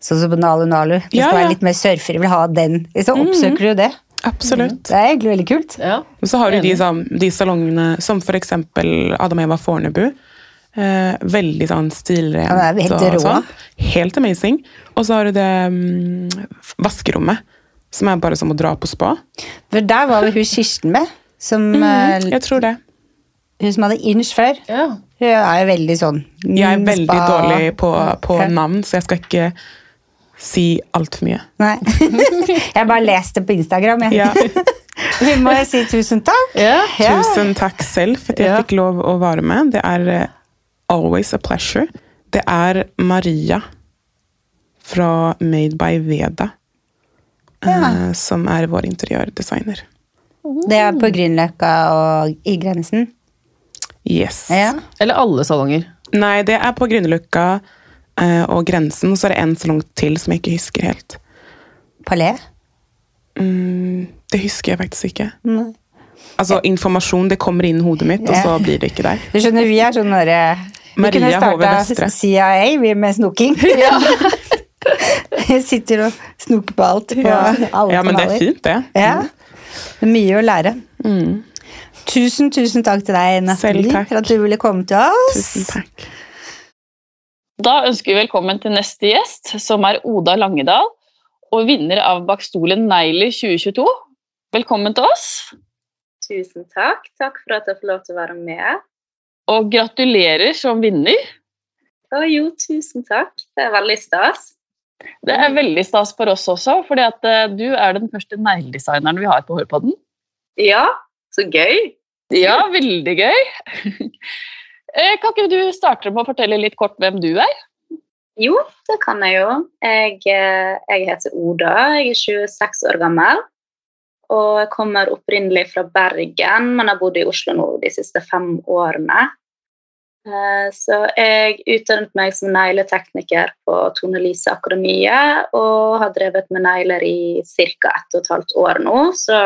[0.03, 0.99] sånn som på Nalu Nalu.
[0.99, 1.41] Det Ja, skal ja.
[1.41, 2.83] være litt mer surfere, vil ha den.
[2.97, 3.91] Så oppsøker du det.
[4.29, 4.85] Absolutt.
[4.87, 5.77] Det er egentlig veldig kult.
[5.83, 5.97] ja.
[6.23, 6.75] Og så har du de,
[7.25, 10.05] de salongene som for eksempel Adam Eva Fornebu.
[10.73, 12.49] Eh, veldig sånn stilrent.
[12.49, 13.49] Ja, helt og sånn.
[13.93, 14.61] Helt amazing.
[14.97, 16.29] Og så har du det um,
[16.81, 17.43] vaskerommet,
[17.93, 19.15] som er bare som å dra på spa.
[19.73, 21.11] For der var vel hun Kirsten med,
[21.43, 22.77] som, Mm, jeg tror det.
[23.63, 24.59] hun som hadde Inch før.
[24.69, 24.85] Ja.
[25.23, 27.91] Hun er jo veldig sånn Jeg er veldig spa- dårlig på,
[28.23, 28.47] på Ja.
[28.51, 29.53] navn, så jeg skal ikke
[30.43, 31.41] si altfor mye.
[31.63, 31.77] Nei.
[32.75, 34.13] jeg bare leste på Instagram, jeg.
[34.19, 34.33] Ja.
[35.23, 36.55] Vi må jo si tusen takk.
[36.59, 36.81] Ja.
[36.99, 37.17] Ja.
[37.23, 38.57] Tusen takk selv for at jeg Ja.
[38.63, 39.71] fikk lov å være med.
[39.73, 40.27] Det er eh,
[40.91, 41.87] always a pleasure.
[42.33, 43.61] Det er Maria
[44.83, 46.51] fra Made by Veda
[47.67, 49.83] eh, som er vår interiørdesigner.
[50.43, 53.07] Det er på Grünerløkka og i Grensen.
[54.09, 54.49] Yes.
[54.51, 54.73] Ja.
[55.01, 55.87] Eller alle salonger.
[56.13, 57.45] Nei, det er på Grünerløkka
[58.21, 61.19] uh, og Grensen, og så er det en salong til som jeg ikke husker helt.
[62.07, 62.43] Palais.
[63.39, 65.31] Mm, det husker jeg faktisk ikke.
[65.49, 65.71] Nei.
[66.41, 69.23] Altså, informasjon det kommer inn i hodet mitt, og så blir det ikke der.
[69.33, 70.41] Du skjønner, vi er sånn derre
[70.95, 72.49] Vi Maria kunne starta CIA
[72.83, 73.57] vi med snoking.
[75.49, 78.77] Vi sitter og snoker på alt på alle Ja, men det er fint, det.
[78.99, 79.15] Ja.
[80.01, 80.75] Det er mye å lære.
[81.05, 81.43] Mm.
[82.09, 85.39] Tusen, tusen takk til deg, Nathalie, for at du ville komme til oss.
[85.39, 86.07] Tusen takk.
[87.63, 90.89] Da ønsker vi velkommen til neste gjest, som er Oda Langedal,
[91.53, 93.85] og vinner av Bakstolen Neili 2022.
[94.57, 95.27] Velkommen til oss,
[96.23, 97.09] Tusen takk.
[97.19, 98.83] Takk for at jeg får lov til å være med.
[99.51, 101.19] og gratulerer som vinner.
[102.15, 103.33] Å jo, tusen takk.
[103.57, 104.52] Det er veldig stas.
[105.27, 109.29] Det er veldig stas for oss også, at eh, du er den første negledesigneren vi
[109.31, 109.95] har på Hårpodden.
[110.61, 110.87] Ja,
[111.35, 111.93] så gøy.
[112.35, 113.45] Ja, veldig gøy.
[114.93, 117.53] Eh, Kan ikke du starte med å fortelle litt kort hvem du er?
[118.37, 118.59] Jo,
[118.91, 119.55] det kan jeg jo.
[119.81, 121.73] Jeg, eh, jeg heter Oda.
[121.97, 123.41] Jeg er 26 år gammel.
[124.33, 128.59] Og jeg kommer opprinnelig fra Bergen, men har bodd i Oslo nå de siste fem
[128.69, 129.31] årene.
[130.23, 136.63] Eh, Så jeg utdannet meg som negletekniker på Tone Lise Akademiet, og har drevet med
[136.63, 137.91] negler i ca.
[137.91, 139.39] ett og et halvt år nå, så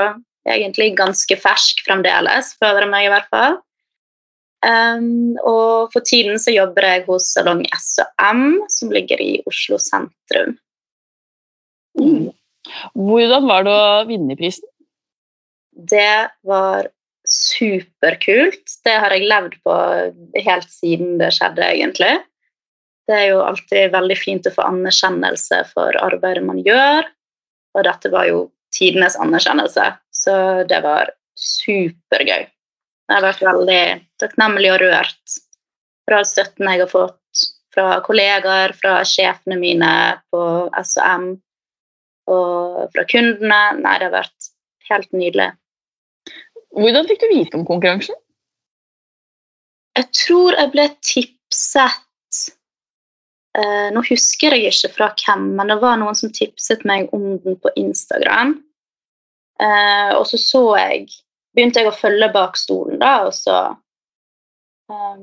[0.47, 3.59] egentlig ganske fersk fremdeles, føler jeg meg i hvert fall.
[4.67, 10.57] Um, og for tiden så jobber jeg hos Salong S&M, som ligger i Oslo sentrum.
[11.97, 12.33] Mm.
[12.97, 14.67] Hvordan var det å vinne prisen?
[15.77, 16.89] Det var
[17.37, 18.75] superkult.
[18.85, 19.77] Det har jeg levd på
[20.47, 22.15] helt siden det skjedde, egentlig.
[23.07, 27.07] Det er jo alltid veldig fint å få anerkjennelse for arbeidet man gjør,
[27.77, 30.37] og dette var jo tidenes anerkjennelse, så
[30.69, 32.49] det var supergøy.
[33.07, 33.83] Jeg har vært veldig
[34.19, 35.37] takknemlig og rørt
[36.07, 37.45] for all støtten jeg har fått
[37.75, 39.93] fra kollegaer, fra sjefene mine
[40.33, 40.43] på
[40.87, 41.29] SOM
[42.33, 43.61] og fra kundene.
[43.83, 44.51] Nei, det har vært
[44.91, 45.51] helt nydelig.
[46.77, 48.17] Hvordan fikk du vite om konkurransen?
[49.97, 52.41] Jeg tror jeg ble tipset
[53.57, 57.39] eh, Nå husker jeg ikke fra hvem, men det var noen som tipset meg om
[57.45, 58.59] den på Instagram.
[59.63, 61.09] Eh, og så så jeg
[61.57, 63.55] Begynte jeg å følge bak stolen, da, og så
[64.93, 65.21] eh,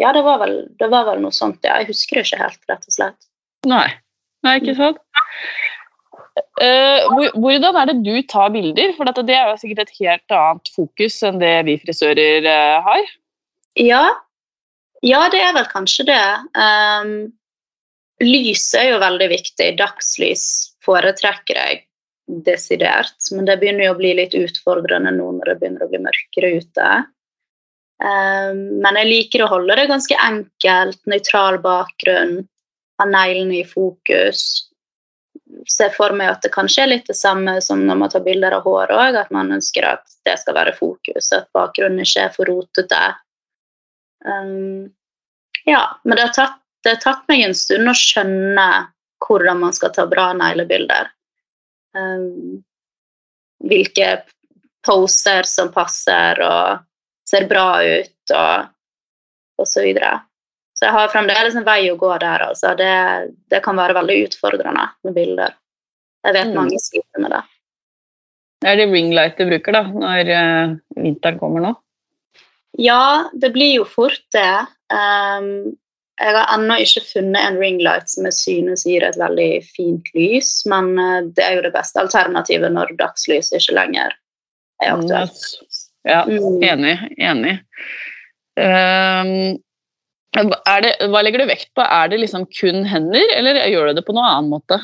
[0.00, 1.76] Ja, det var, vel, det var vel noe sånt, ja.
[1.82, 3.28] Jeg husker det ikke helt, rett og slett.
[3.68, 3.88] Nei,
[4.46, 5.02] Nei ikke sant?
[6.36, 8.92] Eh, hvordan er det du tar bilder?
[8.96, 12.76] For dette, det er jo sikkert et helt annet fokus enn det vi frisører eh,
[12.84, 13.10] har.
[13.80, 14.04] Ja.
[15.04, 16.22] ja, det er vel kanskje det.
[16.56, 17.10] Um,
[18.24, 19.74] lys er jo veldig viktig.
[19.80, 20.46] Dagslys
[20.84, 21.82] foretrekker jeg
[22.46, 23.16] desidert.
[23.32, 26.54] Men det begynner jo å bli litt utfordrende nå når det begynner å bli mørkere
[26.56, 26.90] ute.
[27.96, 32.42] Um, men jeg liker å holde det ganske enkelt, nøytral bakgrunn,
[33.00, 34.65] ha neglene i fokus.
[35.70, 38.58] Se for meg at det kanskje er litt det samme som når man tar bilder
[38.58, 42.34] av hår òg, at man ønsker at det skal være fokus, at bakgrunnen ikke er
[42.34, 43.00] for rotete.
[44.26, 44.92] Um,
[45.64, 48.68] ja, men det har, tatt, det har tatt meg en stund å skjønne
[49.26, 51.10] hvordan man skal ta bra neglebilder.
[51.96, 52.60] Um,
[53.64, 54.10] hvilke
[54.86, 56.84] poser som passer og
[57.26, 58.68] ser bra ut, og,
[59.58, 60.20] og så videre.
[60.76, 62.42] Så jeg har fremdeles en vei å gå der.
[62.50, 62.74] Altså.
[62.76, 62.90] Det,
[63.52, 65.54] det kan være veldig utfordrende med bilder.
[66.26, 66.54] Jeg vet Mm.
[66.58, 67.42] mange sliter med det.
[68.66, 71.72] Er det ringlight du bruker da, når uh, vinteren kommer nå?
[72.78, 74.66] Ja, det blir jo fort det.
[74.92, 75.76] Um,
[76.20, 80.50] jeg har ennå ikke funnet en ringlight som jeg synes gir et veldig fint lys,
[80.68, 84.16] men uh, det er jo det beste alternativet når dagslys ikke lenger
[84.82, 85.46] er aktuelt.
[86.06, 86.60] Ja, Mm.
[86.62, 86.96] enig.
[87.18, 87.54] Enig.
[88.56, 89.56] Er
[90.36, 91.84] det, hva legger du vekt på?
[91.84, 94.80] Er det liksom kun hender, eller gjør du det på noen annen måte?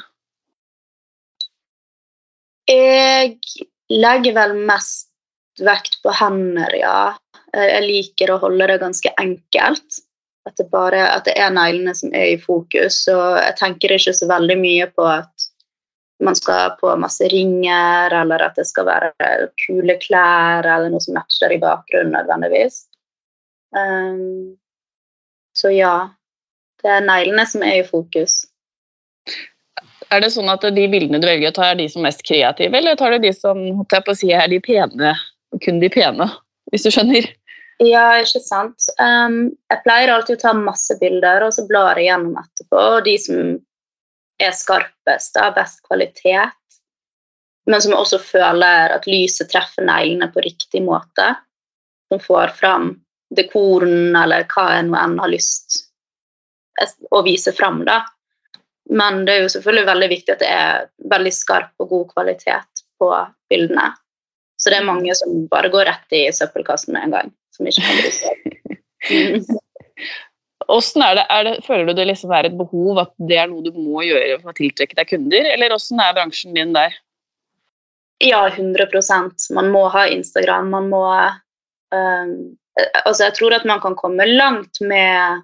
[2.71, 3.37] Jeg
[3.93, 5.11] legger vel mest
[5.61, 7.13] vekt på hender, ja.
[7.53, 10.03] Eh, Jeg liker å holde det ganske enkelt.
[10.49, 13.05] At det, bare, at det er neglene som er i fokus.
[13.13, 15.51] Og jeg tenker ikke så veldig mye på at
[16.23, 21.17] man skal på masse ringer, eller at det skal være kule klær eller noe som
[21.19, 22.85] matcher i bakgrunnen nødvendigvis.
[23.75, 24.55] Um,
[25.63, 25.97] så ja,
[26.83, 28.43] det er neglene som er i fokus.
[30.13, 32.25] Er det sånn at de bildene du velger å ta, er de som er mest
[32.27, 35.15] kreative, eller tar du de som jeg på å si, er de pene,
[35.63, 36.27] kun de pene,
[36.73, 37.31] hvis du skjønner?
[37.83, 38.89] Ja, ikke sant.
[39.01, 42.83] Um, jeg pleier alltid å ta masse bilder, og så blar jeg gjennom etterpå.
[42.97, 43.55] Og de som
[44.43, 46.59] er skarpest, har best kvalitet,
[47.71, 51.33] men som også føler at lyset treffer neglene på riktig måte.
[52.11, 52.93] Som får fram
[53.37, 55.83] dekoren eller hva jeg nå enn har lyst
[57.11, 57.85] å vise fram.
[57.85, 58.03] da.
[58.91, 62.85] Men det er jo selvfølgelig veldig viktig at det er veldig skarp og god kvalitet
[63.01, 63.11] på
[63.53, 63.93] bildene.
[64.59, 67.33] Så det er mange som bare går rett i søppelkassen med en gang.
[67.53, 69.49] som ikke kan brukes.
[70.63, 73.51] Hvordan er det, er det, føler du det liksom er et behov at det er
[73.51, 76.95] noe du må gjøre for å tiltrekke deg kunder, eller hvordan er bransjen din der?
[78.23, 80.71] Ja, 100% Man må ha Instagram.
[80.71, 81.03] Man må
[81.91, 82.35] um,
[83.05, 85.43] Altså, jeg tror at man kan komme langt med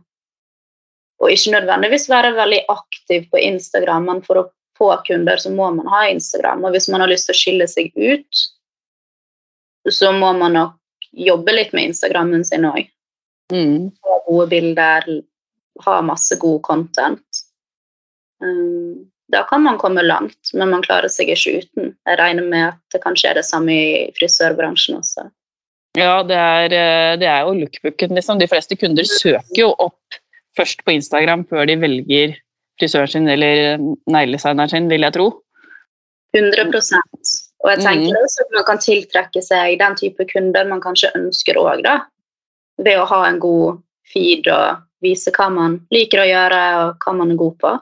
[1.19, 4.45] og ikke nødvendigvis være veldig aktiv på Instagram, men for å
[4.79, 6.62] få kunder så må man ha Instagram.
[6.64, 8.45] Og hvis man har lyst til å skille seg ut,
[9.91, 10.77] så må man nok
[11.11, 12.87] jobbe litt med Instagrammen sin òg.
[13.53, 13.91] Mm.
[14.05, 15.09] Ha gode bilder,
[15.87, 17.43] ha masse god content.
[18.45, 21.93] Um, da kan man komme langt, men man klarer seg ikke uten.
[22.07, 25.27] Jeg regner med at det kanskje er det samme i frisørbransjen også.
[25.96, 28.38] Ja, det er, eh, det er jo lookbooken, liksom.
[28.38, 30.18] De fleste kunder søker jo opp
[30.59, 32.37] først på Instagram før de velger
[32.79, 33.79] frisøren sin eller
[34.11, 35.31] negledesigneren sin, vil jeg tro.
[36.37, 36.83] 100
[37.64, 38.20] Og jeg tenker mm.
[38.20, 42.03] også at man kan tiltrekke seg den type kunder man kanskje ønsker òg, da.
[42.79, 43.81] Ved å ha en god
[44.12, 47.74] feed og vise hva man liker å gjøre og hva man er god på.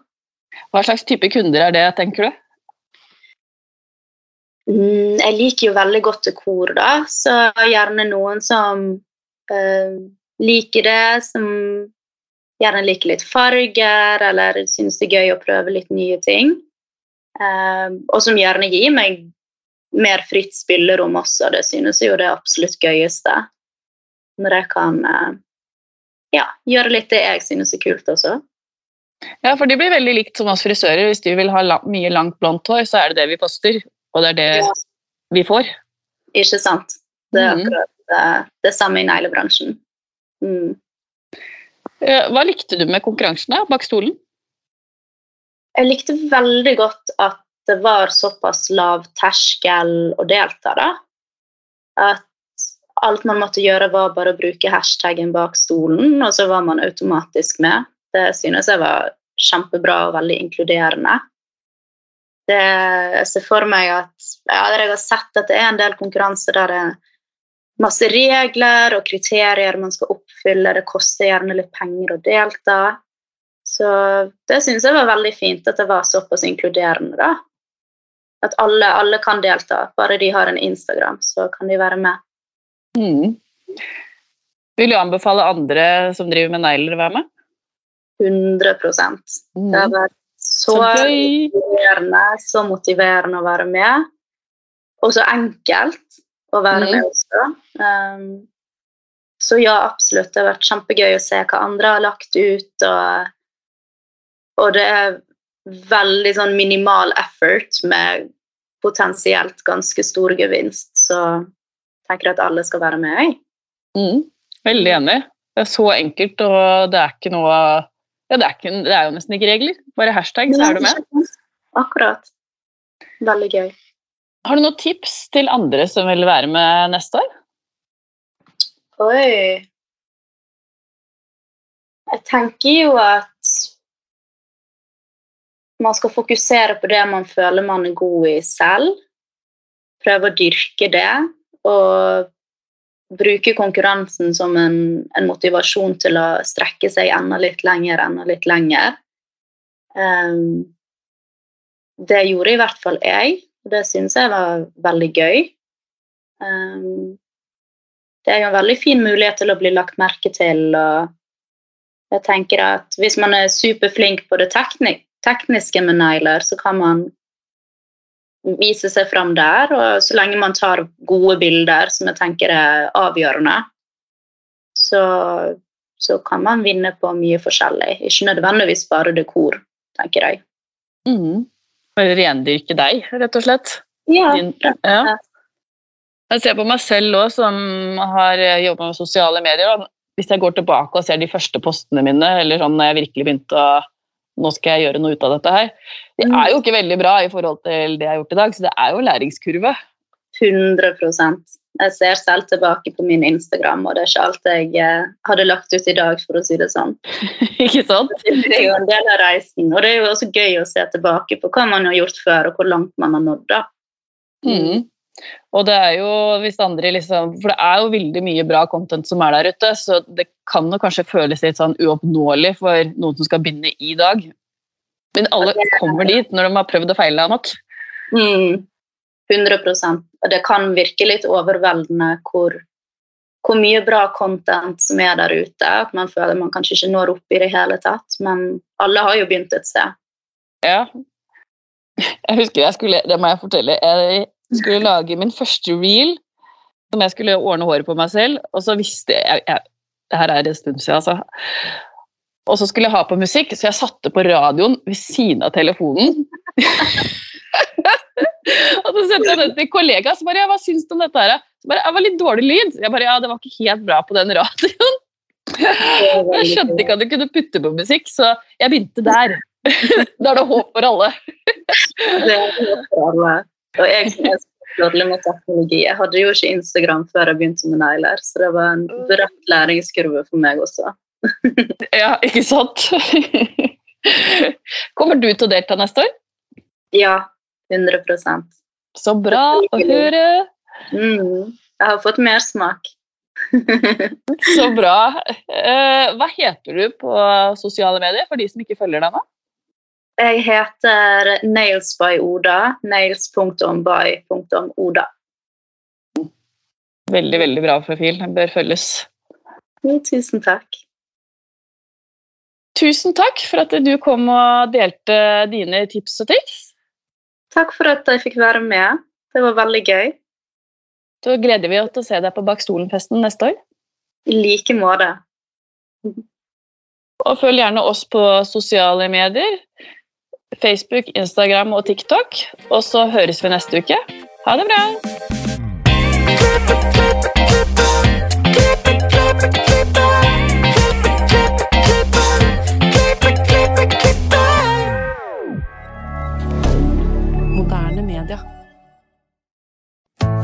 [0.73, 2.42] Hva slags type kunder er det, tenker du?
[4.66, 8.87] Mm, jeg liker jo veldig godt kor, da, så gjerne noen som
[9.52, 9.98] uh,
[10.42, 11.46] liker det, som
[12.62, 16.57] gjerne liker litt farger, eller syns det er gøy å prøve litt nye ting.
[17.38, 19.26] Uh, og som gjerne gir meg
[19.96, 21.52] mer fritt spillerom også.
[21.55, 23.37] Det synes jeg jo det absolutt gøyeste.
[24.42, 25.33] Når jeg kan uh,
[26.35, 28.38] ja, gjøre litt det jeg synes er kult også.
[29.44, 31.07] Ja, for det blir veldig likt som oss frisører.
[31.09, 33.79] Hvis du vil ha la mye langt blondt hår, så er det det vi poster.
[34.16, 34.72] Og det er det ja.
[35.37, 35.68] vi får.
[36.37, 36.98] Ikke sant.
[37.35, 37.62] Det er mm.
[37.62, 38.26] akkurat det,
[38.64, 39.76] det samme i neglebransjen.
[40.44, 40.76] Mm.
[42.00, 44.14] Eh, hva likte du med konkurransene bak stolen?
[45.76, 50.72] Jeg likte veldig godt at det var såpass lav terskel å delta.
[50.79, 50.88] da.
[52.00, 52.24] At
[53.05, 56.81] alt man måtte gjøre, var bare å bruke hashtaggen bak stolen, og så var man
[56.81, 57.85] automatisk med.
[58.16, 61.18] Det synes jeg var kjempebra og veldig inkluderende.
[62.47, 62.63] Det,
[63.19, 66.55] jeg ser for meg at ja, jeg har sett at det er en del konkurranser
[66.55, 66.93] der det er
[67.83, 70.77] masse regler og kriterier man skal oppfylle.
[70.77, 72.79] Det koster gjerne litt penger å delta.
[73.67, 73.89] Så
[74.47, 77.17] det syns jeg var veldig fint at det var såpass inkluderende.
[77.19, 77.33] da.
[78.47, 82.23] At alle, alle, kan delta, bare de har en Instagram, så kan de være med.
[82.99, 83.35] Mm.
[84.77, 87.33] Vil du anbefale andre som driver med negler, å være med?
[88.23, 89.73] 100 mm.
[89.73, 90.15] Det har vært
[90.47, 94.11] så, så motiverende, så motiverende å være med.
[95.05, 96.21] Og så enkelt
[96.55, 96.93] å være mm.
[96.95, 97.49] med også.
[97.83, 98.29] Um,
[99.43, 100.33] så ja, absolutt.
[100.33, 102.87] Det har vært kjempegøy å se hva andre har lagt ut.
[102.87, 103.33] Og,
[104.63, 105.19] og det er
[105.91, 108.31] veldig sånn minimal effort med
[108.85, 110.93] potensielt ganske stor gevinst.
[110.97, 113.37] Så jeg tenker at alle skal være med.
[113.99, 114.23] Mm,
[114.65, 115.19] veldig enig.
[115.57, 117.59] Det er så enkelt, og det er ikke noe
[118.31, 119.77] ja, det, er ikke, det er jo nesten ikke regler.
[119.99, 121.31] Bare hashtag, så er du med.
[121.79, 122.31] Akkurat.
[123.25, 123.71] Veldig gøy.
[124.47, 127.33] Har du noen tips til andre som vil være med neste år?
[129.05, 129.25] Oi
[132.07, 133.57] Jeg tenker jo at
[135.83, 138.95] man skal fokusere på det man føler man er god i selv.
[140.05, 141.11] Prøve å dyrke det.
[141.67, 142.31] Og
[143.14, 144.79] bruke konkurransen som en,
[145.14, 148.97] en motivasjon til å strekke seg enda litt lenger, enda litt lenger.
[149.97, 150.64] Um,
[151.97, 153.38] det gjorde i hvert fall jeg.
[153.66, 155.47] Og det syns jeg var veldig gøy.
[156.42, 157.16] Um,
[158.27, 160.75] det er jo en veldig fin mulighet til å bli lagt merke til.
[160.75, 161.14] og
[162.14, 167.07] jeg tenker at Hvis man er superflink på det tekniske med negler, så kan man
[168.61, 169.73] vise seg fram der.
[169.75, 173.61] Og så lenge man tar gode bilder, som jeg tenker er avgjørende,
[174.77, 175.03] så
[175.99, 177.99] så kan man vinne på mye forskjellig.
[178.05, 179.59] Ikke nødvendigvis bare dekor,
[179.99, 180.43] tenker jeg.
[181.09, 181.47] Mm.
[181.97, 183.79] Bare rendyrke deg, rett og slett.
[184.13, 185.17] Ja, Din, ja.
[186.35, 187.57] Jeg ser på meg selv òg, som
[188.17, 189.87] har jobba med sosiale medier.
[190.19, 193.27] Hvis jeg går tilbake og ser de første postene mine, eller sånn når jeg virkelig
[193.29, 193.81] begynte å
[194.37, 195.69] nå skal jeg gjøre noe ut av dette her,
[196.16, 198.57] det er jo ikke veldig bra i forhold til det jeg har gjort i dag,
[198.57, 199.76] så det er jo læringskurve.
[200.40, 205.09] 100% Jeg ser selv tilbake på min Instagram, og det er ikke alt jeg eh,
[205.29, 206.94] hadde lagt ut i dag, for å si det sånn.
[207.66, 208.12] ikke sant?
[208.24, 210.85] Det er jo en del av reisen, og det er jo også gøy å se
[210.94, 213.44] tilbake på hva man har gjort før, og hvor langt man har nådd.
[213.52, 213.64] da.
[214.48, 214.87] Mm.
[215.57, 216.09] Og det er jo,
[216.42, 219.72] hvis andre liksom, For det er jo veldig mye bra content som er der ute,
[219.81, 223.96] så det kan jo kanskje føles litt sånn uoppnåelig for noen som skal begynne i
[223.98, 224.24] dag.
[225.16, 227.50] Men alle kommer dit når de har prøvd og feila nok.
[228.14, 228.66] Mm.
[229.33, 229.59] 100
[230.22, 232.55] Og det kan virke litt overveldende hvor,
[233.46, 235.66] hvor mye bra content som er der ute.
[235.66, 238.20] At man føler man kanskje ikke når opp i det hele tatt.
[238.20, 239.96] Men alle har jo begynt et sted.
[240.66, 240.85] Ja.
[241.96, 246.12] Jeg husker jeg skulle, det må jeg fortelle, jeg skulle lage min første reel
[246.92, 249.64] som jeg skulle ordne håret på meg selv, og så visste jeg, jeg
[250.07, 251.16] Det her er en stund siden, altså.
[252.47, 255.55] Og så skulle jeg ha på musikk, så jeg satte på radioen ved siden av
[255.57, 256.21] telefonen.
[258.85, 261.43] og så sendte jeg den til kollega, så bare 'Hva syns du om dette?' her?
[261.63, 263.99] Så bare, 'Det var litt dårlig lyd.' Jeg bare 'Ja, det var ikke helt bra
[264.07, 265.03] på den radioen'.
[266.37, 269.37] Jeg skjønte ikke at du kunne putte på musikk, så jeg begynte der.
[270.23, 271.09] Da er det håp for alle.
[271.99, 273.33] Det er håp for alle.
[273.79, 274.45] Og jeg er
[274.79, 278.53] dårlig med teknologi, jeg hadde jo ikke Instagram før jeg begynte med negler, så det
[278.57, 280.93] var en bratt læringskurve for meg også.
[281.96, 282.88] Ja, ikke sant?
[284.98, 286.12] Kommer du til å delta neste år?
[286.94, 287.16] Ja,
[287.72, 288.44] 100%
[288.96, 290.46] Så bra å høre.
[290.92, 291.52] mm.
[291.76, 292.87] Jeg har fått mer smak.
[294.57, 295.20] Så bra.
[295.29, 297.12] Eh, Hva heter du på
[297.61, 299.20] sosiale medier, for de som ikke følger deg nå?
[300.16, 302.79] Jeg heter Nails by Oda.
[302.88, 305.05] Nails.by.oda.
[307.12, 308.16] Veldig, veldig bra profil.
[308.22, 308.87] Den bør følges.
[310.09, 310.66] Tusen takk.
[312.77, 315.17] Tusen takk for at du kom og delte
[315.53, 316.57] dine tips og triks.
[317.55, 319.01] Takk for at jeg fikk være med.
[319.33, 320.12] Det var veldig gøy.
[321.25, 323.57] Da gleder vi oss til å se deg på Bak stolen-festen neste år.
[324.29, 325.09] I like måte.
[327.25, 329.59] Og følg gjerne oss på sosiale medier.
[330.61, 332.29] Facebook, Instagram og TikTok.
[332.71, 333.99] Og så høres vi neste uke.
[334.47, 334.83] Ha det bra!